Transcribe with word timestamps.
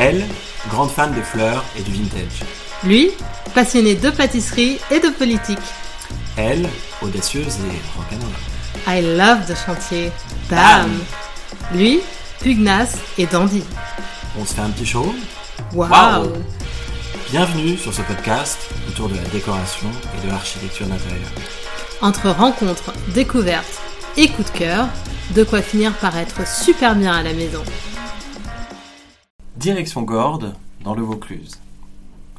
Elle, 0.00 0.24
grande 0.70 0.92
fan 0.92 1.12
de 1.12 1.20
fleurs 1.22 1.64
et 1.76 1.82
du 1.82 1.90
vintage. 1.90 2.44
Lui, 2.84 3.10
passionné 3.52 3.96
de 3.96 4.10
pâtisserie 4.10 4.78
et 4.92 5.00
de 5.00 5.08
politique. 5.08 5.58
Elle, 6.36 6.68
audacieuse 7.02 7.56
et 7.56 7.98
rock'n'roll. 7.98 8.30
I 8.86 9.02
love 9.16 9.48
de 9.48 9.56
chantier. 9.56 10.12
Bam 10.48 10.88
Lui, 11.74 11.98
pugnace 12.40 12.94
et 13.18 13.26
dandy. 13.26 13.64
On 14.38 14.44
se 14.44 14.54
fait 14.54 14.60
un 14.60 14.70
petit 14.70 14.86
show? 14.86 15.12
Waouh 15.74 16.32
Bienvenue 17.32 17.76
sur 17.76 17.92
ce 17.92 18.02
podcast 18.02 18.70
autour 18.88 19.08
de 19.08 19.16
la 19.16 19.28
décoration 19.32 19.88
et 20.16 20.24
de 20.24 20.30
l'architecture 20.30 20.86
d'intérieur. 20.86 21.28
Entre 22.02 22.30
rencontres, 22.30 22.92
découvertes 23.14 23.80
et 24.16 24.28
coups 24.28 24.52
de 24.52 24.58
cœur, 24.58 24.86
de 25.34 25.42
quoi 25.42 25.60
finir 25.60 25.92
par 25.94 26.16
être 26.16 26.46
super 26.46 26.94
bien 26.94 27.14
à 27.14 27.24
la 27.24 27.32
maison. 27.32 27.64
Direction 29.58 30.02
Gordes, 30.02 30.54
dans 30.84 30.94
le 30.94 31.02
Vaucluse. 31.02 31.58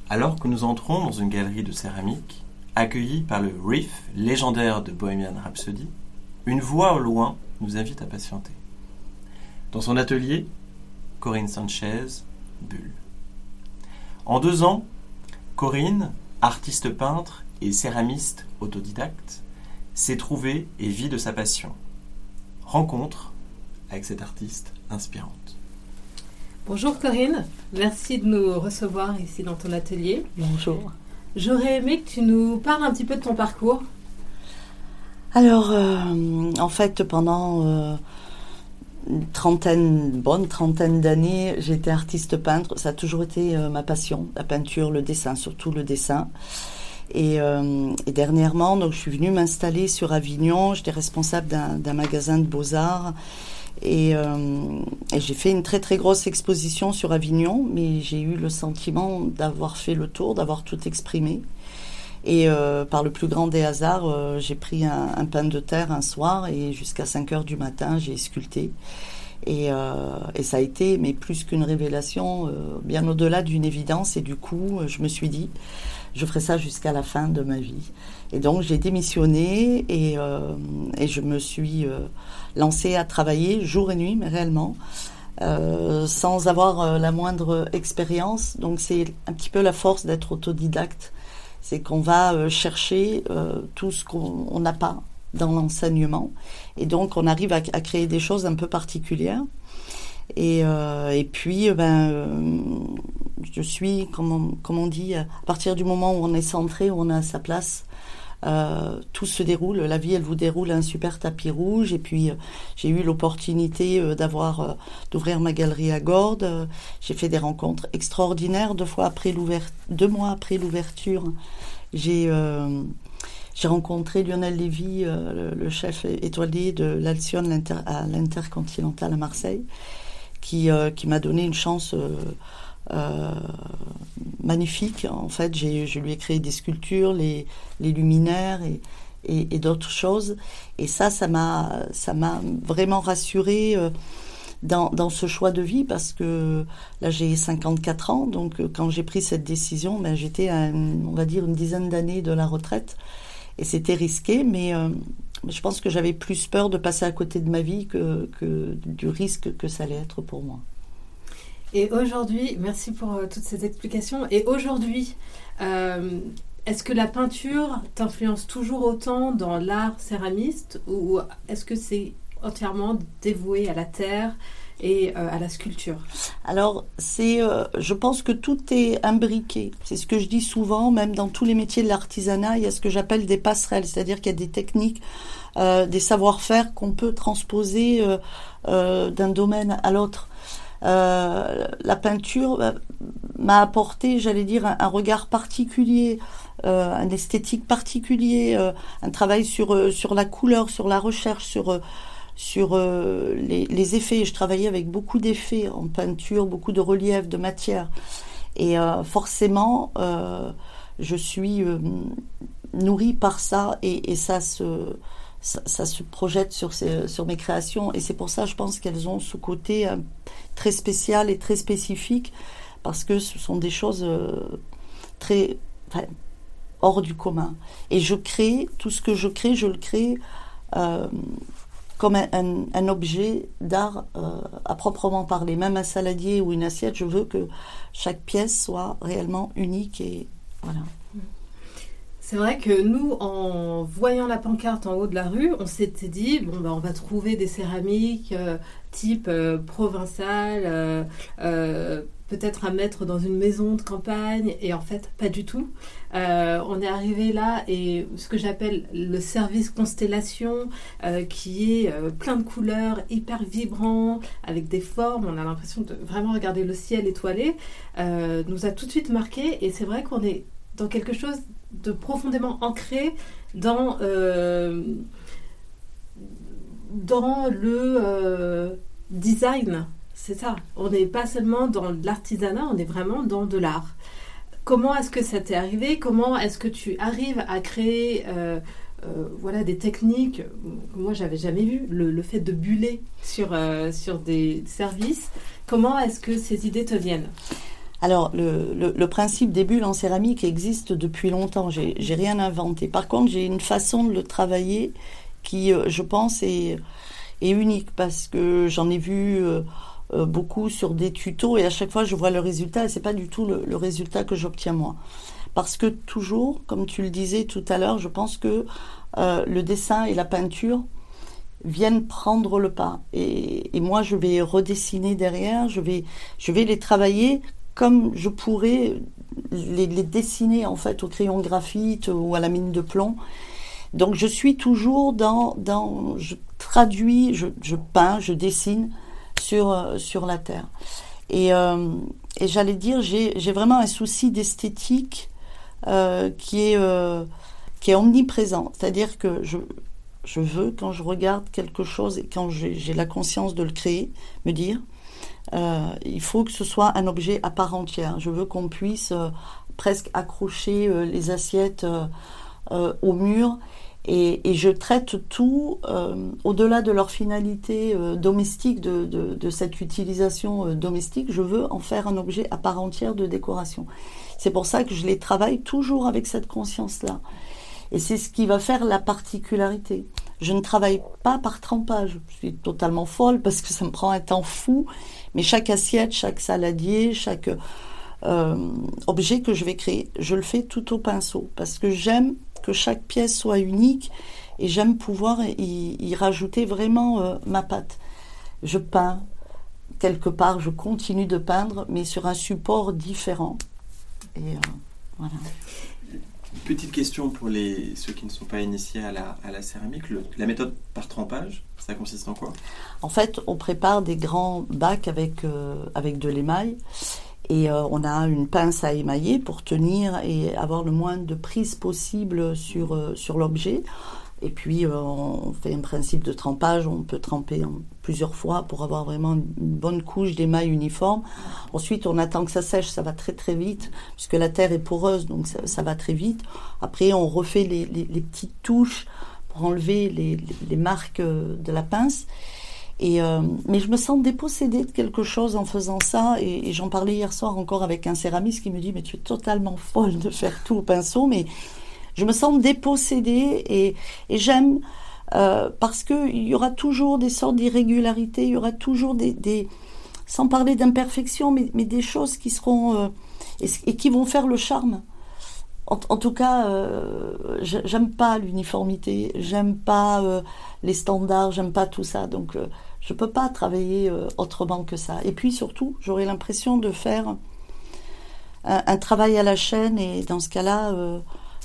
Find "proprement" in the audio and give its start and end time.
234.75-235.25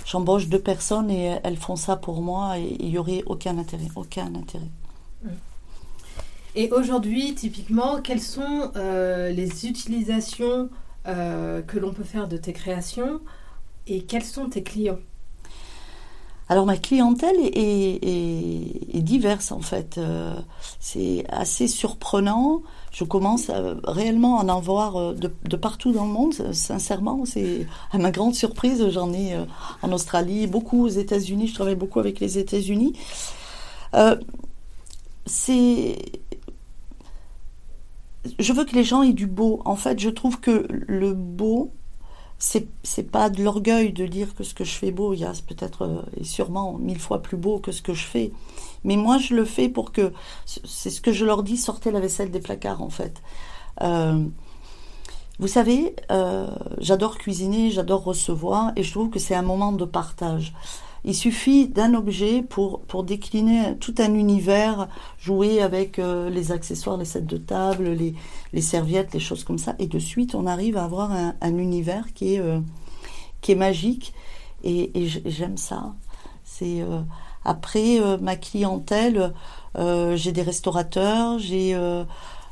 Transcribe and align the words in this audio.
j'embauche 0.04 0.49
deux 0.49 0.61
personnes 0.61 1.11
et 1.11 1.38
elles 1.42 1.56
font 1.56 1.76
ça 1.76 1.96
pour 1.96 2.23
moi 2.23 2.58
et 2.58 2.76
il 2.80 2.90
n'y 2.90 2.99
aurait 2.99 3.23
aucun 3.26 3.58
intérêt, 3.58 3.88
aucun 3.96 4.34
intérêt. 4.34 4.70
Et 6.56 6.70
aujourd'hui, 6.70 7.34
typiquement, 7.34 8.00
quelles 8.00 8.20
sont 8.20 8.70
euh, 8.76 9.30
les 9.30 9.66
utilisations 9.66 10.70
euh, 11.06 11.62
que 11.62 11.78
l'on 11.78 11.92
peut 11.92 12.04
faire 12.04 12.28
de 12.28 12.37
tes 12.37 12.52
créations 12.52 13.20
et 13.87 14.02
quels 14.04 14.25
sont 14.25 14.49
tes 14.49 14.62
clients? 14.62 15.00
Alors 16.48 16.66
ma 16.66 16.76
clientèle 16.76 17.36
est, 17.40 19.00
diverse 19.00 19.52
en 19.52 19.60
fait. 19.60 19.98
Euh, 19.98 20.34
c'est 20.78 21.24
assez 21.28 21.68
surprenant. 21.68 22.62
Je 22.92 23.04
commence 23.04 23.50
réellement 23.84 24.40
à 24.40 24.44
en 24.52 24.60
voir 24.60 24.96
euh, 24.96 25.14
de, 25.14 25.56
partout 25.56 25.92
dans 25.92 26.06
le 26.06 26.12
monde. 26.12 26.34
Sincèrement, 26.52 27.24
c'est 27.24 27.66
à 27.92 27.98
ma 27.98 28.10
grande 28.10 28.34
surprise. 28.34 28.86
J'en 28.90 29.12
ai 29.12 29.34
euh, 29.34 29.44
en 29.82 29.92
Australie, 29.92 30.46
beaucoup 30.46 30.84
aux 30.84 30.88
États-Unis. 30.88 31.48
Je 31.48 31.54
travaille 31.54 31.76
beaucoup 31.76 32.00
avec 32.00 32.20
les 32.20 32.38
États-Unis. 32.38 32.94
c'est 35.26 35.96
je 38.38 38.52
veux 38.52 38.64
que 38.64 38.74
les 38.74 38.84
gens 38.84 39.02
aient 39.02 39.12
du 39.12 39.26
beau. 39.26 39.60
En 39.64 39.76
fait, 39.76 39.98
je 39.98 40.08
trouve 40.08 40.40
que 40.40 40.66
le 40.70 41.12
beau, 41.12 41.72
c'est 42.46 42.68
c'est 42.82 43.10
pas 43.10 43.30
de 43.30 43.42
l'orgueil 43.42 43.92
de 43.92 44.06
dire 44.06 44.34
que 44.34 44.44
ce 44.44 44.54
que 44.54 44.64
je 44.64 44.74
fais 44.80 44.90
beau, 44.92 45.14
il 45.14 45.20
y 45.20 45.24
a 45.24 45.32
peut-être 45.48 45.82
euh, 45.82 46.02
et 46.20 46.24
sûrement 46.24 46.78
mille 46.78 47.00
fois 47.00 47.22
plus 47.22 47.38
beau 47.38 47.58
que 47.58 47.72
ce 47.72 47.82
que 47.82 47.94
je 47.94 48.04
fais. 48.04 48.32
Mais 48.84 48.96
moi, 48.96 49.16
je 49.18 49.34
le 49.34 49.44
fais 49.46 49.68
pour 49.70 49.92
que 49.92 50.12
c'est 50.44 50.90
ce 50.90 51.00
que 51.00 51.12
je 51.12 51.24
leur 51.24 51.42
dis 51.42 51.56
sortez 51.56 51.90
la 51.90 52.00
vaisselle 52.00 52.30
des 52.30 52.40
placards 52.40 52.82
en 52.82 52.90
fait. 52.90 53.22
Euh, 53.82 54.26
Vous 55.40 55.48
savez, 55.48 55.96
euh, 56.12 56.46
j'adore 56.78 57.18
cuisiner, 57.18 57.70
j'adore 57.70 58.04
recevoir, 58.04 58.72
et 58.76 58.82
je 58.84 58.90
trouve 58.92 59.10
que 59.10 59.18
c'est 59.18 59.34
un 59.34 59.42
moment 59.42 59.72
de 59.72 59.84
partage. 59.84 60.54
Il 61.06 61.14
suffit 61.14 61.68
d'un 61.68 61.92
objet 61.92 62.42
pour, 62.42 62.80
décliner 63.04 63.76
tout 63.78 63.94
un 63.99 64.14
univers, 64.14 64.88
jouer 65.18 65.61
avec 65.61 65.99
euh, 65.99 66.30
les 66.30 66.50
accessoires, 66.50 66.96
les 66.96 67.04
sets 67.04 67.20
de 67.20 67.37
table, 67.37 67.90
les, 68.52 68.61
serviettes, 68.62 69.12
les 69.12 69.20
choses 69.20 69.44
comme 69.44 69.58
ça, 69.58 69.75
et 69.78 69.87
de 69.87 69.99
suite 69.99 70.34
on 70.34 70.46
arrive 70.46 70.78
à 70.78 70.84
avoir 70.84 71.12
un, 71.12 71.34
un 71.42 71.58
univers 71.58 72.14
qui 72.14 72.37
est, 72.37 72.40
euh, 72.40 72.61
qui 73.42 73.52
est 73.52 73.56
magique, 73.56 74.14
et, 74.62 74.99
et 74.99 75.06
j'aime 75.26 75.58
ça. 75.58 75.94
C'est 76.42 76.80
euh, 76.80 77.02
après 77.44 78.00
ma 78.23 78.37
clientèle, 78.37 79.34
j'ai 79.76 80.32
des 80.32 80.40
restaurateurs, 80.40 81.38
j'ai 81.38 81.76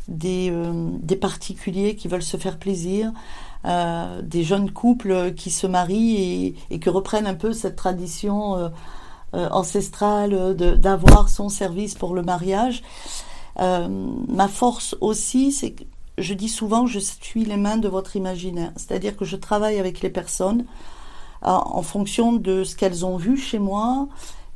des, 0.08 0.50
euh, 0.50 0.90
des, 1.00 1.16
particuliers 1.16 1.94
qui 1.94 2.08
veulent 2.08 2.22
se 2.22 2.36
faire 2.36 2.58
plaisir, 2.58 3.12
euh, 3.64 4.22
des 4.22 4.42
jeunes 4.42 4.70
couples 4.70 5.32
qui 5.34 5.50
se 5.50 5.66
marient 5.66 6.16
et, 6.16 6.54
et 6.70 6.80
qui 6.80 6.88
reprennent 6.88 7.26
un 7.26 7.34
peu 7.34 7.52
cette 7.52 7.76
tradition 7.76 8.56
euh, 8.56 9.48
ancestrale 9.50 10.54
d'avoir 10.56 11.28
son 11.28 11.48
service 11.48 11.94
pour 11.94 12.14
le 12.14 12.22
mariage. 12.22 12.82
Ma 13.58 14.48
force 14.48 14.96
aussi, 15.00 15.52
c'est 15.52 15.72
que 15.72 15.84
je 16.18 16.34
dis 16.34 16.48
souvent, 16.48 16.86
je 16.86 16.98
suis 16.98 17.44
les 17.44 17.56
mains 17.56 17.78
de 17.78 17.88
votre 17.88 18.16
imaginaire, 18.16 18.72
c'est-à-dire 18.76 19.16
que 19.16 19.24
je 19.24 19.36
travaille 19.36 19.78
avec 19.78 20.02
les 20.02 20.10
personnes 20.10 20.64
en 21.42 21.82
fonction 21.82 22.34
de 22.34 22.62
ce 22.62 22.76
qu'elles 22.76 23.04
ont 23.04 23.16
vu 23.16 23.36
chez 23.36 23.58
moi. 23.58 24.08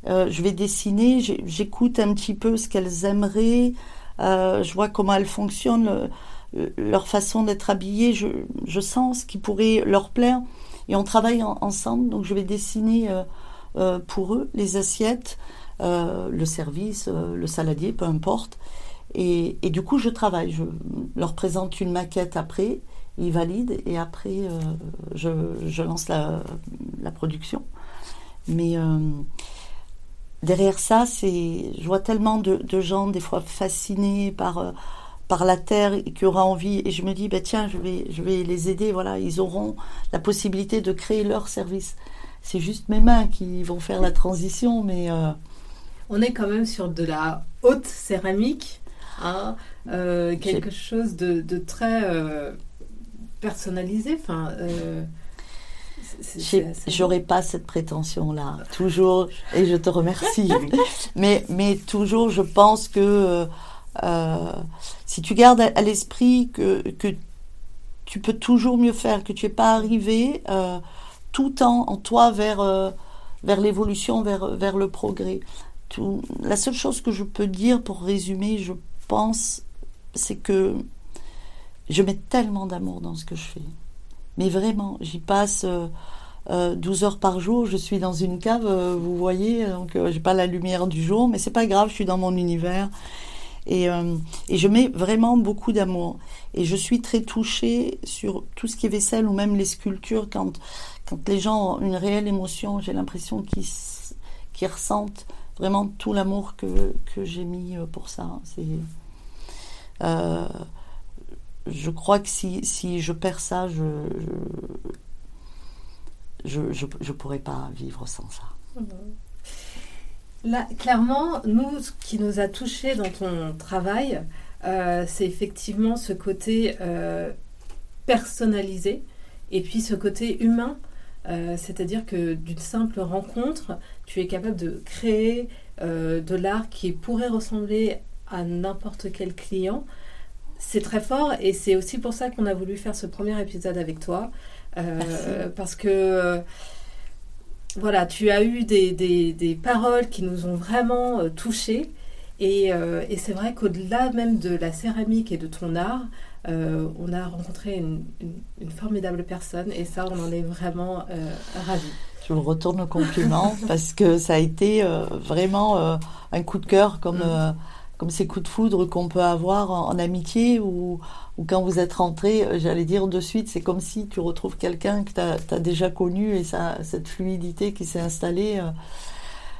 je 0.05 0.41
vais 0.41 0.51
dessiner, 0.51 1.21
j'écoute 1.45 1.99
un 1.99 2.13
petit 2.13 2.35
peu 2.35 2.57
ce 2.57 2.69
qu'elles 2.69 3.05
aimeraient. 3.05 3.73
Euh, 4.19 4.63
je 4.63 4.73
vois 4.73 4.89
comment 4.89 5.13
elles 5.13 5.25
fonctionnent, 5.25 6.09
euh, 6.55 6.69
leur 6.77 7.07
façon 7.07 7.43
d'être 7.43 7.69
habillées. 7.69 8.13
Je, 8.13 8.79
sens 8.79 9.21
ce 9.21 9.25
qui 9.25 9.37
pourrait 9.37 9.83
leur 9.85 10.09
plaire. 10.09 10.41
Et 10.89 10.95
on 10.95 11.03
travaille 11.03 11.43
ensemble. 11.43 12.09
Donc 12.09 12.25
je 12.25 12.33
vais 12.33 12.43
dessiner 12.43 13.09
euh, 13.75 13.99
pour 13.99 14.35
eux 14.35 14.49
les 14.53 14.77
assiettes, 14.77 15.37
le 15.79 16.45
service, 16.45 17.07
le 17.07 17.47
saladier, 17.47 17.93
peu 17.93 18.05
importe. 18.05 18.57
Et, 19.13 19.57
du 19.63 19.81
coup, 19.81 19.97
je 19.97 20.09
travaille. 20.09 20.51
Je 20.51 20.63
leur 21.15 21.33
présente 21.33 21.79
une 21.81 21.91
maquette 21.91 22.37
après, 22.37 22.81
ils 23.17 23.31
valident 23.31 23.77
et 23.85 23.97
après, 23.97 24.47
je, 25.13 25.81
lance 25.81 26.07
la, 26.07 26.43
la, 27.01 27.11
production. 27.11 27.63
Mais 28.47 28.77
derrière 30.43 30.79
ça, 30.79 31.05
c'est, 31.05 31.71
je 31.79 31.85
vois 31.85 31.99
tellement 31.99 32.37
de, 32.37 32.57
de, 32.57 32.79
gens 32.81 33.07
des 33.07 33.19
fois 33.19 33.41
fascinés 33.41 34.31
par 34.31 34.57
euh, 34.57 34.71
par 35.27 35.43
la 35.43 35.57
terre 35.57 35.93
et 35.93 36.03
qui 36.03 36.25
aura 36.25 36.45
envie. 36.45 36.81
Et 36.85 36.91
je 36.91 37.03
me 37.03 37.13
dis 37.13 37.27
bah 37.27 37.41
tiens 37.41 37.67
je 37.67 37.77
vais 37.77 38.05
je 38.09 38.21
vais 38.21 38.43
les 38.43 38.69
aider 38.69 38.91
voilà. 38.91 39.19
Ils 39.19 39.39
auront 39.39 39.75
la 40.13 40.19
possibilité 40.19 40.81
de 40.81 40.91
créer 40.91 41.23
leur 41.23 41.47
service. 41.47 41.95
C'est 42.41 42.59
juste 42.59 42.87
mes 42.89 43.01
mains 43.01 43.27
qui 43.27 43.63
vont 43.63 43.79
faire 43.79 44.01
la 44.01 44.11
transition 44.11 44.83
mais 44.83 45.11
euh... 45.11 45.31
on 46.09 46.21
est 46.21 46.31
quand 46.31 46.47
même 46.47 46.65
sur 46.65 46.87
de 46.87 47.03
la 47.03 47.43
haute 47.61 47.85
céramique 47.85 48.79
hein, 49.21 49.57
euh, 49.89 50.37
quelque 50.37 50.69
chose 50.69 51.17
de, 51.17 51.41
de 51.41 51.57
très 51.57 52.03
euh, 52.05 52.53
personnalisé 53.41 54.17
enfin 54.21 54.53
J'aurais 56.87 57.19
pas 57.19 57.41
cette 57.41 57.65
prétention-là, 57.65 58.57
toujours, 58.71 59.27
et 59.53 59.65
je 59.65 59.75
te 59.75 59.89
remercie. 59.89 60.51
mais, 61.15 61.45
mais 61.49 61.75
toujours, 61.75 62.29
je 62.29 62.41
pense 62.41 62.87
que 62.87 63.47
euh, 64.03 64.51
si 65.05 65.21
tu 65.21 65.33
gardes 65.33 65.61
à, 65.61 65.81
l'esprit 65.81 66.49
que, 66.53 66.81
que 66.91 67.15
tu 68.05 68.19
peux 68.19 68.33
toujours 68.33 68.77
mieux 68.77 68.93
faire, 68.93 69.23
que 69.23 69.33
tu 69.33 69.45
n'es 69.45 69.51
pas 69.51 69.75
arrivé 69.75 70.43
euh, 70.49 70.79
tout 71.31 71.61
en, 71.63 71.85
en 71.87 71.97
toi 71.97 72.31
vers, 72.31 72.59
euh, 72.59 72.91
vers 73.43 73.59
l'évolution, 73.59 74.21
vers, 74.23 74.55
vers 74.55 74.77
le 74.77 74.89
progrès. 74.89 75.39
Tout, 75.89 76.21
la 76.41 76.55
seule 76.55 76.73
chose 76.73 77.01
que 77.01 77.11
je 77.11 77.23
peux 77.23 77.47
dire 77.47 77.81
pour 77.81 78.01
résumer, 78.01 78.57
je 78.57 78.73
pense, 79.07 79.63
c'est 80.13 80.35
que 80.35 80.75
je 81.89 82.01
mets 82.03 82.19
tellement 82.29 82.65
d'amour 82.65 83.01
dans 83.01 83.15
ce 83.15 83.25
que 83.25 83.35
je 83.35 83.43
fais. 83.43 83.61
Mais 84.37 84.49
vraiment, 84.49 84.97
j'y 85.01 85.19
passe 85.19 85.65
euh, 85.65 86.75
12 86.75 87.03
euh, 87.03 87.05
heures 87.05 87.19
par 87.19 87.39
jour. 87.39 87.65
Je 87.65 87.77
suis 87.77 87.99
dans 87.99 88.13
une 88.13 88.39
cave, 88.39 88.65
euh, 88.65 88.95
vous 88.99 89.17
voyez, 89.17 89.65
donc 89.67 89.95
euh, 89.95 90.11
j'ai 90.11 90.19
pas 90.19 90.33
la 90.33 90.45
lumière 90.45 90.87
du 90.87 91.03
jour, 91.03 91.27
mais 91.27 91.39
c'est 91.39 91.51
pas 91.51 91.65
grave, 91.65 91.89
je 91.89 91.95
suis 91.95 92.05
dans 92.05 92.17
mon 92.17 92.35
univers. 92.35 92.89
Et, 93.69 93.87
et 94.47 94.57
je 94.57 94.67
mets 94.69 94.87
vraiment 94.87 95.35
beaucoup 95.35 95.73
d'amour. 95.73 96.19
Et 96.53 96.63
je 96.63 96.77
suis 96.77 97.01
très 97.01 97.21
touchée 97.21 97.99
sur 98.05 98.45
tout 98.55 98.65
ce 98.65 98.77
qui 98.77 98.85
est 98.85 98.89
vaisselle 98.89 99.27
ou 99.27 99.33
même 99.33 99.57
les 99.57 99.65
sculptures. 99.65 100.29
Quand, 100.31 100.53
quand 101.05 101.27
les 101.27 101.37
gens 101.37 101.73
ont 101.75 101.81
une 101.81 101.97
réelle 101.97 102.29
émotion, 102.29 102.79
j'ai 102.79 102.93
l'impression 102.93 103.41
qu'ils 103.41 103.65
qu'ils 104.53 104.69
ressentent 104.69 105.25
vraiment 105.57 105.87
tout 105.97 106.13
l'amour 106.13 106.55
que, 106.55 106.93
que 107.13 107.25
j'ai 107.25 107.43
mis 107.43 107.75
pour 107.91 108.07
ça. 108.07 108.39
Euh, 110.01 110.47
je 111.69 111.89
crois 111.89 112.19
que 112.19 112.29
si, 112.29 112.63
si 112.65 113.01
je 113.01 113.13
perds 113.13 113.39
ça, 113.39 113.67
je, 113.67 113.83
je 116.45 116.61
je, 116.71 116.85
je, 117.01 117.11
pourrais 117.11 117.39
pas 117.39 117.69
vivre 117.73 118.07
sans 118.07 118.29
ça. 118.29 118.43
Mhm. 118.79 118.87
Là, 120.43 120.67
clairement, 120.77 121.41
nous, 121.45 121.79
ce 121.79 121.91
qui 121.99 122.19
nous 122.19 122.39
a 122.39 122.47
touché 122.47 122.95
dans 122.95 123.09
ton 123.09 123.53
travail, 123.57 124.23
euh, 124.63 125.05
c'est 125.07 125.25
effectivement 125.25 125.97
ce 125.97 126.13
côté 126.13 126.75
euh, 126.79 127.31
personnalisé 128.05 129.03
et 129.51 129.61
puis 129.61 129.81
ce 129.81 129.95
côté 129.95 130.43
humain. 130.43 130.77
Euh, 131.27 131.55
C'est-à-dire 131.57 132.05
que 132.05 132.33
d'une 132.33 132.59
simple 132.59 133.01
rencontre, 133.01 133.77
tu 134.05 134.21
es 134.21 134.27
capable 134.27 134.55
de 134.55 134.81
créer 134.85 135.49
de 135.79 136.35
l'art 136.35 136.69
qui 136.69 136.91
pourrait 136.91 137.27
ressembler 137.27 137.97
à 138.31 138.43
n'importe 138.43 139.11
quel 139.11 139.35
client, 139.35 139.85
c'est 140.59 140.81
très 140.81 141.01
fort 141.01 141.33
et 141.39 141.53
c'est 141.53 141.75
aussi 141.75 141.97
pour 141.97 142.13
ça 142.13 142.29
qu'on 142.29 142.45
a 142.45 142.53
voulu 142.53 142.77
faire 142.77 142.95
ce 142.95 143.05
premier 143.05 143.39
épisode 143.41 143.77
avec 143.77 143.99
toi. 143.99 144.31
Euh, 144.77 145.49
parce 145.55 145.75
que 145.75 145.87
euh, 145.87 146.39
voilà, 147.77 148.05
tu 148.05 148.29
as 148.29 148.43
eu 148.43 148.63
des, 148.63 148.91
des, 148.91 149.33
des, 149.33 149.55
paroles 149.55 150.09
qui 150.09 150.23
nous 150.23 150.45
ont 150.45 150.55
vraiment 150.55 151.19
euh, 151.19 151.29
touchés. 151.29 151.91
Et, 152.39 152.67
et 152.67 153.17
c'est 153.17 153.31
vrai 153.31 153.55
qu'au-delà 153.55 154.11
même 154.11 154.37
de 154.37 154.55
la 154.55 154.71
céramique 154.71 155.31
et 155.31 155.37
de 155.37 155.47
ton 155.47 155.75
art, 155.75 156.05
on 156.47 157.11
a 157.11 157.25
rencontré 157.25 157.77
une, 157.77 158.03
une, 158.21 158.33
une, 158.61 158.69
formidable 158.69 159.23
personne 159.23 159.71
et 159.71 159.85
ça, 159.85 160.05
on 160.11 160.19
en 160.19 160.31
est 160.31 160.43
vraiment 160.43 161.07
ravis. 161.65 161.91
Je 162.27 162.33
vous 162.33 162.43
retourne 162.43 162.77
le 162.77 162.85
compliment 162.85 163.55
parce 163.67 163.91
que 163.91 164.19
ça 164.19 164.35
a 164.35 164.37
été 164.37 164.83
vraiment 165.09 165.97
un 166.31 166.43
coup 166.43 166.59
de 166.59 166.67
cœur 166.67 166.99
comme. 166.99 167.23
Mm 167.23 167.55
comme 167.97 168.09
ces 168.11 168.27
coups 168.27 168.43
de 168.43 168.47
foudre 168.47 168.85
qu'on 168.85 169.07
peut 169.07 169.23
avoir 169.23 169.71
en, 169.71 169.97
amitié 169.97 170.59
ou, 170.59 170.99
quand 171.47 171.61
vous 171.61 171.79
êtes 171.79 171.93
rentré, 171.93 172.43
euh, 172.43 172.59
j'allais 172.59 172.85
dire 172.85 173.07
de 173.07 173.19
suite, 173.19 173.47
c'est 173.49 173.61
comme 173.61 173.79
si 173.79 174.07
tu 174.07 174.19
retrouves 174.19 174.57
quelqu'un 174.57 175.03
que 175.03 175.11
tu 175.11 175.19
as, 175.19 175.59
déjà 175.59 175.89
connu 175.89 176.35
et 176.35 176.43
ça, 176.43 176.77
cette 176.83 177.07
fluidité 177.07 177.73
qui 177.73 177.85
s'est 177.85 177.99
installée. 177.99 178.59
Euh, 178.59 178.71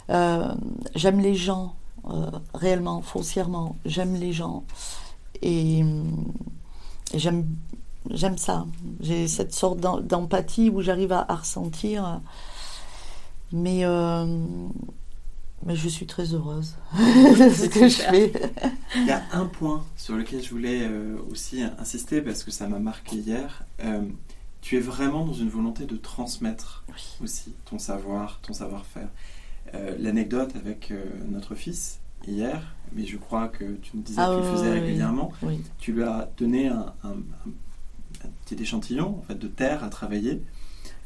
euh, 0.10 0.54
j'aime 0.96 1.20
les 1.20 1.36
gens, 1.36 1.76
réellement, 2.54 3.02
foncièrement, 3.02 3.76
j'aime 3.86 4.16
les 4.16 4.32
gens 4.32 4.64
et, 5.42 5.84
j'aime 7.14 7.46
j'aime 8.10 8.38
ça. 8.38 8.66
J'ai 9.02 9.28
cette 9.28 9.54
sorte 9.54 9.80
d'empathie 9.80 10.70
où 10.70 10.82
j'arrive 10.82 11.12
à, 11.12 11.26
ressentir. 11.36 12.22
Mais 13.52 13.84
mais 15.66 15.76
je 15.76 15.90
suis 15.90 16.06
très 16.06 16.34
heureuse 16.34 16.76
de 16.94 17.50
ce 17.50 17.68
que 17.68 17.88
je 17.88 17.98
fais. 17.98 18.32
Il 18.96 19.06
y 19.06 19.12
a 19.12 19.24
un 19.34 19.46
point 19.46 19.86
sur 19.96 20.16
lequel 20.16 20.44
je 20.44 20.50
voulais 20.50 20.84
euh, 20.84 21.18
aussi 21.32 21.62
insister 21.80 22.22
parce 22.22 22.44
que 22.44 22.52
ça 22.52 22.68
m'a 22.68 22.80
marqué 22.80 23.18
hier. 23.18 23.64
Euh, 23.84 24.02
tu 24.62 24.78
es 24.78 24.80
vraiment 24.80 25.26
dans 25.26 25.34
une 25.34 25.50
volonté 25.50 25.86
de 25.86 25.96
transmettre 25.96 26.84
oui. 26.90 27.04
aussi 27.24 27.54
ton 27.66 27.80
savoir, 27.80 28.40
ton 28.42 28.54
savoir-faire. 28.54 29.10
Euh, 29.74 29.96
L'anecdote 30.00 30.56
avec 30.56 30.94
notre 31.28 31.56
fils 31.56 32.00
hier, 32.26 32.74
mais 32.94 33.06
je 33.06 33.18
crois 33.18 33.48
que 33.48 33.76
tu 33.76 33.98
me 33.98 34.02
disais 34.02 34.22
ah, 34.22 34.28
que 34.28 34.42
tu 34.42 34.48
le 34.48 34.58
faisais 34.58 34.72
oui, 34.74 34.80
régulièrement. 34.80 35.32
Oui. 35.42 35.62
Tu 35.80 35.94
lui 35.94 36.04
as 36.04 36.30
donné 36.38 36.68
un, 36.68 36.94
un, 37.04 37.10
un, 37.12 38.30
petit 38.46 38.62
échantillon 38.62 39.18
en 39.20 39.22
fait, 39.22 39.36
de 39.36 39.48
terre 39.48 39.84
à 39.84 39.90
travailler. 39.90 40.42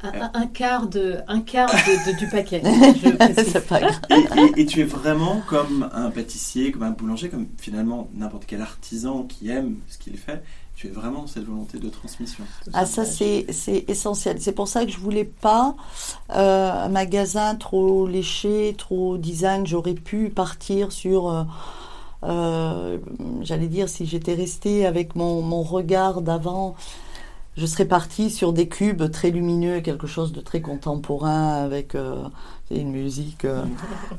Un, 0.03 0.31
un, 0.33 0.47
quart, 0.47 0.87
de, 0.87 1.17
un 1.27 1.41
quart 1.41 1.69
de, 1.69 2.11
de, 2.11 2.17
du 2.17 2.27
paquet. 2.27 2.61
et, 4.09 4.39
et, 4.39 4.61
et, 4.61 4.65
tu 4.65 4.81
es 4.81 4.83
vraiment 4.83 5.41
comme 5.47 5.89
un 5.93 6.09
pâtissier, 6.09 6.71
comme 6.71 6.83
un 6.83 6.91
boulanger, 6.91 7.29
comme 7.29 7.47
finalement 7.57 8.09
n'importe 8.13 8.45
quel 8.47 8.61
artisan 8.61 9.23
qui 9.23 9.49
aime 9.49 9.77
ce 9.87 9.97
qu'il 9.97 10.17
fait. 10.17 10.43
Tu 10.75 10.87
es 10.87 10.89
vraiment 10.89 11.27
cette 11.27 11.43
volonté 11.43 11.77
de 11.77 11.89
transmission. 11.89 12.43
Ah 12.73 12.87
ça 12.87 13.05
c'est 13.05 13.45
essentiel. 13.87 14.37
C'est 14.39 14.53
pour 14.53 14.67
ça 14.67 14.83
que 14.83 14.91
je 14.91 14.97
voulais 14.97 15.25
pas 15.25 15.75
euh, 16.31 16.71
un 16.71 16.89
magasin 16.89 17.53
trop 17.55 18.07
léché, 18.07 18.73
trop 18.77 19.19
design. 19.19 19.67
J'aurais 19.67 19.93
pu 19.93 20.29
partir 20.29 20.91
sur... 20.91 21.29
Euh, 21.29 21.43
euh, 22.23 22.97
j'allais 23.41 23.67
dire 23.67 23.89
si 23.89 24.05
j'étais 24.05 24.33
restée 24.33 24.85
avec 24.85 25.15
mon, 25.15 25.41
mon 25.41 25.61
regard 25.61 26.21
d'avant 26.21 26.75
je 27.61 27.67
serais 27.67 27.85
partie 27.85 28.31
sur 28.31 28.53
des 28.53 28.67
cubes 28.67 29.11
très 29.11 29.29
lumineux, 29.29 29.81
quelque 29.81 30.07
chose 30.07 30.33
de 30.33 30.41
très 30.41 30.61
contemporain 30.61 31.53
avec 31.63 31.93
euh, 31.93 32.23
une 32.71 32.89
musique 32.89 33.45
euh, 33.45 33.63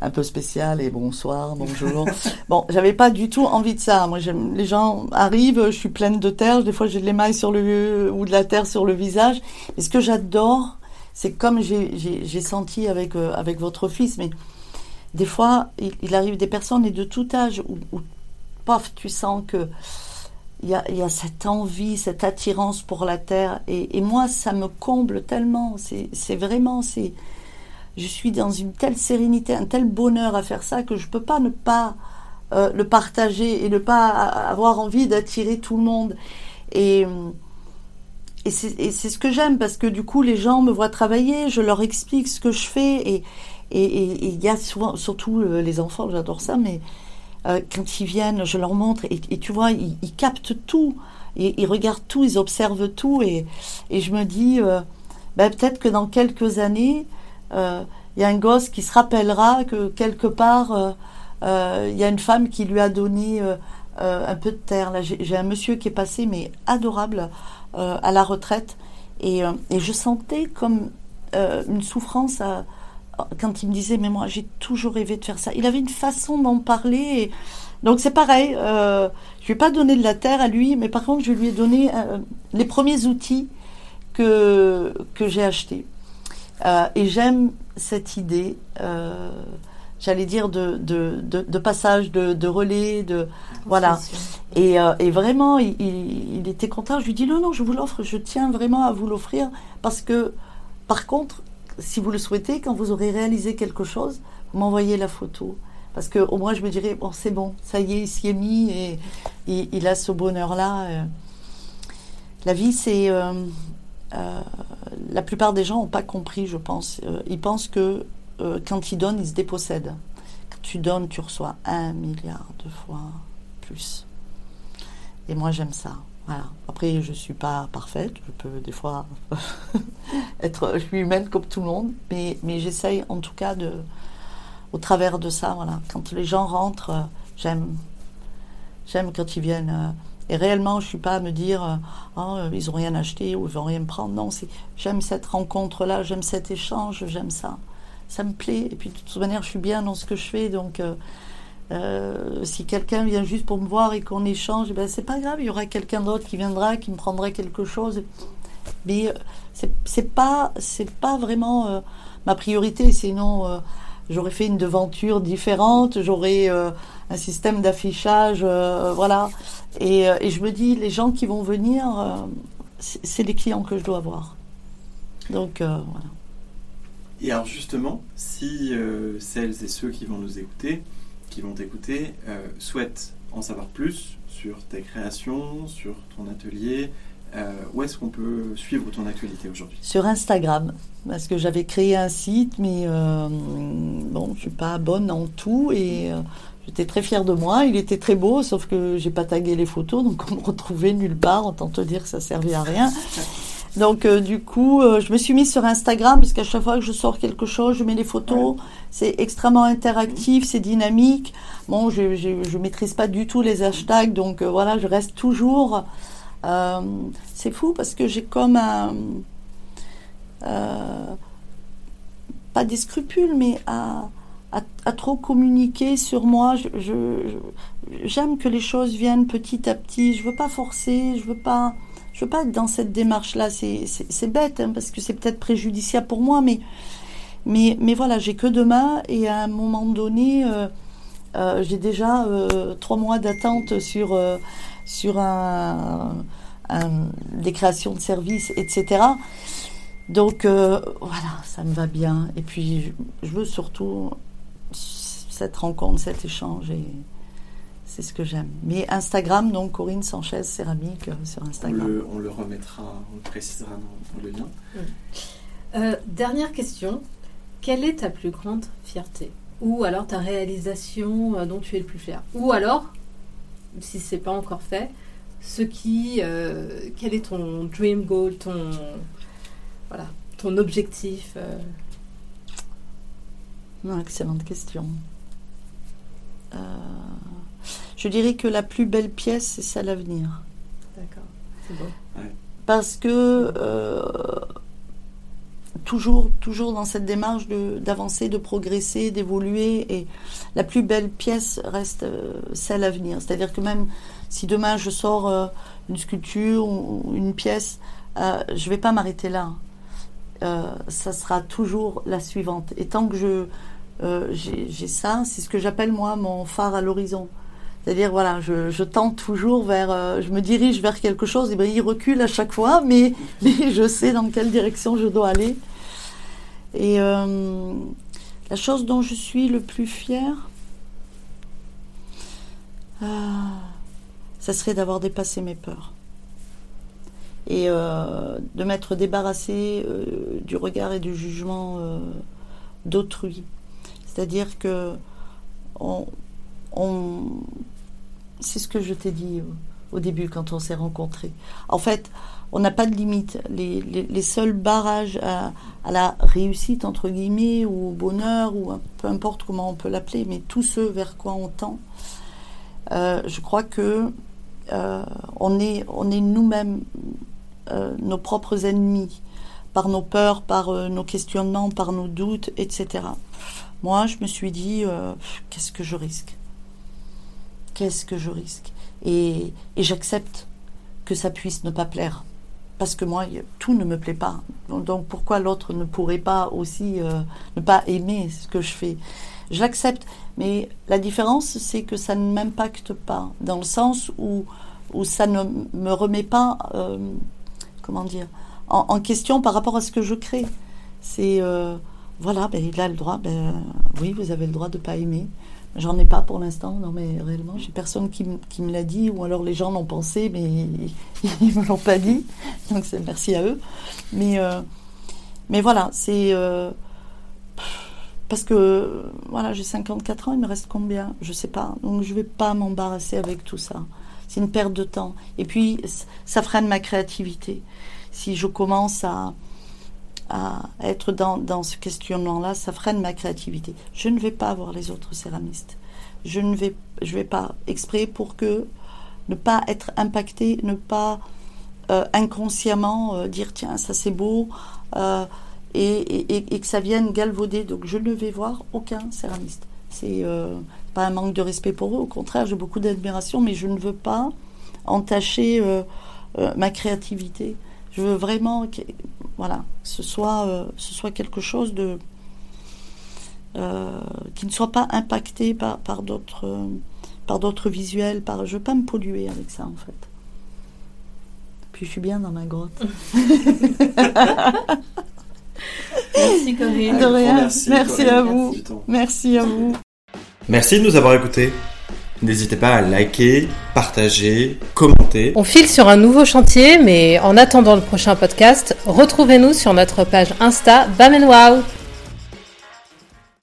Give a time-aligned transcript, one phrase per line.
[0.01, 2.07] un peu spéciale et bonsoir, bonjour.
[2.49, 4.07] Bon, j'avais pas du tout envie de ça.
[4.07, 7.35] Moi, j'aime les gens arrivent, je suis pleine de terre, des fois j'ai de l'émail
[7.35, 9.43] sur le ou de la terre sur le visage.
[9.77, 10.79] Et ce que j'adore,
[11.13, 14.31] c'est comme j'ai senti avec euh, avec votre fils, mais
[15.15, 15.71] des fois,
[16.01, 18.01] il, arrive des personnes et de tout âge où, où
[18.65, 19.67] paf, tu sens que
[20.63, 23.61] il y, a, cette envie, cette attirance pour la terre.
[23.67, 25.77] Et, et moi, ça me comble tellement.
[25.79, 27.13] C'est vraiment, c'est,
[27.97, 31.23] je suis dans une telle sérénité, un tel bonheur à faire ça que je peux
[31.23, 31.97] pas ne pas
[32.53, 36.17] euh, le partager et ne pas avoir envie d'attirer tout le monde.
[36.73, 37.07] Et,
[38.45, 41.61] et c'est ce que j'aime parce que du coup, les gens me voient travailler, je
[41.61, 43.25] leur explique ce que je fais et
[43.75, 46.81] et il y a souvent, surtout euh, les enfants, j'adore ça, mais
[47.47, 50.97] euh, quand ils viennent, je leur montre et, tu vois, ils, captent tout,
[51.37, 53.47] ils regardent tout, ils observent tout et,
[53.91, 54.81] et je me dis, euh,
[55.37, 57.07] ben, peut-être que dans quelques années,
[57.53, 57.83] euh,
[58.17, 60.95] il y a un gosse qui se rappellera que quelque part,
[61.43, 63.41] il y a une femme qui lui a donné
[63.97, 64.91] un peu de terre.
[64.91, 67.31] Là, j'ai un monsieur qui est passé, mais adorable,
[67.73, 68.77] à la retraite,
[69.21, 70.91] et, et je sentais comme
[71.33, 72.67] une souffrance à
[73.41, 75.53] quand il me disait, mais moi j'ai toujours rêvé de faire ça.
[75.55, 77.31] Il avait une façon d'en parler.
[77.83, 79.09] Donc c'est pareil, euh,
[79.41, 81.49] je lui ai pas donné de la terre à lui, mais par contre je lui
[81.49, 82.19] ai donné euh,
[82.53, 83.49] les premiers outils
[84.13, 85.85] que, que j'ai achetés.
[86.65, 88.57] Euh, et j'aime cette idée,
[89.99, 93.27] j'allais dire, de, de, de, passage, de, de, relais, de...
[93.67, 93.99] Voilà.
[94.55, 97.01] Et, et vraiment, il, il, était content.
[97.01, 99.49] Je lui dis, non, non, je vous l'offre, je tiens vraiment à vous l'offrir,
[99.81, 100.35] parce que,
[100.87, 101.43] par contre,
[101.79, 104.21] si vous le souhaitez, quand vous aurez réalisé quelque chose,
[104.53, 105.57] vous m'envoyez la photo.
[105.95, 108.29] Parce que au moins je me dirais, bon c'est bon, ça y est, il s'y
[108.29, 108.99] est mis et,
[109.47, 110.85] il a ce bonheur-là.
[110.85, 111.05] Euh.
[112.45, 113.09] La vie, c'est...
[113.11, 113.45] Euh,
[114.15, 114.41] euh,
[115.11, 117.01] la plupart des gens n'ont pas compris, je pense.
[117.27, 118.05] ils pensent que
[118.67, 119.95] quand ils donnent, ils se dépossèdent.
[120.51, 123.01] Quand tu donnes, tu reçois un milliard de fois
[123.63, 124.07] plus.
[125.29, 125.97] Et moi, j'aime ça.
[126.27, 126.45] Voilà.
[126.69, 128.15] Après, je suis pas parfaite.
[128.27, 129.07] Je peux des fois
[130.41, 133.73] être, humaine comme tout le monde, mais, mais j'essaye en tout cas de,
[134.73, 135.81] au travers de ça, voilà.
[135.93, 137.77] Quand les gens rentrent, j'aime,
[138.87, 139.95] j'aime quand ils viennent.
[140.29, 141.81] Et réellement, je suis pas à me dire,
[142.17, 144.15] oh, ils ont rien acheté ou ils vont rien prendre.
[144.15, 147.59] Non, c'est, j'aime cette rencontre-là, j'aime cet échange, j'aime ça.
[148.09, 148.69] Ça me plaît.
[148.71, 150.81] Et puis de toute manière, je suis bien dans ce que je fais, donc.
[150.81, 150.95] Euh,
[152.45, 155.47] si quelqu'un vient juste pour me voir et qu'on échange, ben c'est pas grave, il
[155.47, 158.03] y aura quelqu'un d'autre qui viendra, qui me prendra quelque chose.
[158.87, 159.13] Mais euh,
[159.85, 161.81] c'est pas c'est pas vraiment euh,
[162.27, 162.93] ma priorité.
[162.93, 163.63] Sinon,
[164.11, 169.31] j'aurais fait une devanture différente, j'aurais un système d'affichage, voilà.
[169.81, 171.85] Et, je me dis, les gens qui vont venir,
[172.79, 174.37] c'est les clients que je dois avoir.
[175.31, 176.07] Donc voilà.
[177.21, 178.73] Et alors justement, si
[179.19, 180.83] celles et ceux qui vont nous écouter
[181.33, 186.91] qui vont t'écouter euh, souhaitent en savoir plus sur tes créations, sur ton atelier,
[187.35, 189.79] euh, où est-ce qu'on peut suivre ton actualité aujourd'hui?
[189.81, 190.75] Sur Instagram,
[191.09, 195.27] parce que j'avais créé un site, mais euh, bon, je ne suis pas bonne en
[195.27, 196.11] tout et
[196.67, 197.65] j'étais très fière de moi.
[197.65, 200.93] Il était très beau, sauf que j'ai pas tagué les photos, donc on me retrouvait
[200.93, 201.47] nulle part.
[201.47, 202.93] Autant te dire que ça servait à rien.
[203.77, 206.85] Donc euh, du coup, euh, je me suis mise sur Instagram puisqu'à chaque fois que
[206.85, 208.57] je sors quelque chose, je mets les photos.
[208.91, 211.33] C'est extrêmement interactif, c'est dynamique.
[211.69, 215.85] Bon, je, je, maîtrise pas du tout les hashtags, donc euh, voilà, je reste toujours.
[217.35, 218.95] c'est fou parce que j'ai comme un
[222.53, 224.11] pas des scrupules, mais à,
[224.53, 226.55] à, trop communiquer sur moi.
[226.57, 227.39] Je,
[228.05, 230.15] j'aime que les choses viennent petit à petit.
[230.15, 231.75] Je veux pas forcer, je veux pas
[232.13, 233.49] je veux pas être dans cette démarche-là.
[233.51, 236.61] C'est bête, hein, parce que c'est peut-être préjudiciable pour moi, mais,
[237.95, 240.69] voilà, j'ai que demain, et à un moment donné, euh,
[241.37, 244.19] euh, j'ai déjà euh, trois mois d'attente sur,
[247.33, 249.05] des créations de services, etc.
[250.09, 252.29] Donc voilà, ça me va bien.
[252.37, 254.11] Et puis, je, veux surtout
[254.73, 256.71] cette rencontre, cet échange.
[257.95, 258.49] C'est ce que j'aime.
[258.63, 262.03] Mais Instagram, donc Corinne Sanchez Céramique euh, sur Instagram.
[262.11, 264.49] On le, remettra, on le précisera dans, le lien.
[265.75, 267.03] Euh, dernière question.
[267.61, 269.31] Quelle est ta plus grande fierté?
[269.61, 272.23] Ou alors ta réalisation euh, dont tu es le plus fier?
[272.35, 272.87] Ou alors,
[273.81, 274.91] si c'est pas encore fait,
[275.43, 276.23] ce qui,
[276.97, 278.71] quel est ton dream goal, ton,
[279.89, 280.07] voilà,
[280.39, 281.37] ton objectif
[283.99, 284.87] Excellente question.
[286.55, 286.59] Euh,
[288.03, 290.43] je dirais que la plus belle pièce, c'est celle à venir.
[290.97, 291.23] D'accord,
[291.69, 291.85] c'est beau.
[292.67, 294.03] parce que euh,
[295.85, 300.09] toujours, toujours dans cette démarche d'avancer, de, progresser, d'évoluer, et
[300.57, 303.19] la plus belle pièce reste euh, celle à venir.
[303.23, 303.87] C'est-à-dire que même
[304.29, 305.47] si demain je sors euh,
[305.89, 307.79] une sculpture ou une pièce,
[308.17, 309.53] euh, je vais pas m'arrêter là.
[310.89, 312.75] ça sera toujours la suivante.
[312.77, 313.47] Et tant que je
[314.33, 317.29] j'ai ça, c'est ce que j'appelle moi mon phare à l'horizon.
[317.85, 321.81] C'est-à-dire, voilà, je, tente toujours vers, je me dirige vers quelque chose, et ben, il
[321.81, 325.57] recule à chaque fois, mais, je sais dans quelle direction je dois aller.
[326.75, 327.75] Et euh,
[328.51, 330.49] la chose dont je suis le plus fière,
[333.03, 333.07] euh,
[334.39, 335.93] ça serait d'avoir dépassé mes peurs.
[337.49, 339.85] Et euh, de m'être débarrassé
[340.45, 342.01] du regard et du jugement
[342.87, 343.43] d'autrui.
[344.07, 344.93] C'est-à-dire que
[345.81, 346.07] on,
[348.43, 349.43] c'est ce que je t'ai dit
[349.93, 351.33] au début quand on s'est rencontrés.
[351.69, 352.11] En fait,
[352.53, 353.39] on n'a pas de limite.
[353.49, 355.53] Les, seuls barrages à,
[355.91, 360.43] la réussite, entre guillemets, ou au bonheur, ou peu importe comment on peut l'appeler, mais
[360.49, 361.79] tous ceux vers quoi on tend,
[362.91, 364.13] euh, je crois que
[364.73, 365.05] euh,
[365.41, 365.85] on est,
[366.21, 366.83] nous-mêmes
[367.71, 369.23] euh, nos propres ennemis,
[369.73, 373.07] par nos peurs, par nos questionnements, par nos doutes, etc.
[373.83, 374.85] Moi, je me suis dit,
[375.49, 376.37] qu'est-ce que je risque?
[377.75, 378.73] Qu'est-ce que je risque
[379.05, 380.47] Et, j'accepte
[381.05, 382.25] que ça puisse ne pas plaire
[382.79, 383.27] parce que moi,
[383.59, 384.41] tout ne me plaît pas.
[384.69, 387.21] Donc pourquoi l'autre ne pourrait pas aussi euh,
[387.57, 388.97] ne pas aimer ce que je fais?
[389.53, 390.05] J'accepte,
[390.37, 394.47] mais la différence, c'est que ça ne m'impacte pas, dans le sens où,
[394.95, 396.99] où ça ne me remet pas, euh,
[397.83, 398.27] comment dire,
[398.69, 400.47] en, question par rapport à ce que je crée.
[401.01, 401.77] C'est, euh,
[402.19, 403.63] voilà, ben, il a le droit, ben,
[404.01, 405.27] oui, vous avez le droit de ne pas aimer.
[405.75, 409.25] J'en ai pas pour l'instant, non mais réellement, j'ai personne qui, me l'a dit, ou
[409.25, 410.43] alors les gens l'ont pensé, mais
[411.41, 412.27] ils, ne me l'ont pas dit.
[412.71, 413.59] Donc c'est merci à eux.
[414.13, 414.61] Mais, euh,
[415.49, 416.71] mais voilà, c'est euh,
[418.29, 421.15] parce que voilà, j'ai 54 ans, il me reste combien?
[421.23, 421.75] Je sais pas.
[421.83, 423.85] Donc je vais pas m'embarrasser avec tout ça.
[424.29, 425.15] C'est une perte de temps.
[425.39, 425.81] Et puis
[426.27, 427.63] ça freine ma créativité.
[428.11, 429.33] Si je commence à
[430.29, 433.75] à être dans, dans ce questionnement-là, ça freine ma créativité.
[433.93, 435.77] Je ne vais pas voir les autres céramistes.
[436.25, 438.67] Je ne vais, je vais pas exprès pour que
[439.29, 441.21] ne pas être impacté, ne pas
[441.91, 444.49] euh, inconsciemment euh, dire tiens ça c'est beau
[444.97, 445.25] euh,
[445.75, 447.65] et, et, et, que ça vienne galvauder.
[447.65, 449.67] Donc je ne vais voir aucun céramiste.
[449.91, 450.25] C'est
[450.95, 453.79] pas un manque de respect pour eux, au contraire j'ai beaucoup d'admiration, mais je ne
[453.79, 454.31] veux pas
[454.87, 455.63] entacher
[456.57, 457.57] ma créativité.
[457.91, 458.67] Je veux vraiment
[459.37, 461.99] voilà, ce soit, euh, ce soit quelque chose de
[463.57, 464.01] euh,
[464.35, 466.67] qui ne soit pas impacté par, par d'autres euh,
[467.27, 468.23] par d'autres visuels.
[468.23, 469.93] Par, je veux pas me polluer avec ça en fait.
[471.73, 472.83] Puis je suis bien dans ma grotte.
[476.15, 476.99] merci Corinne.
[476.99, 477.49] De rien.
[477.69, 478.55] Merci, à vous.
[478.87, 479.77] Merci à vous.
[480.49, 481.53] Merci de nous avoir écoutés.
[482.23, 485.33] N'hésitez pas à liker, partager, commenter.
[485.35, 490.05] On file sur un nouveau chantier, mais en attendant le prochain podcast, retrouvez-nous sur notre
[490.05, 491.63] page Insta Bam Wow.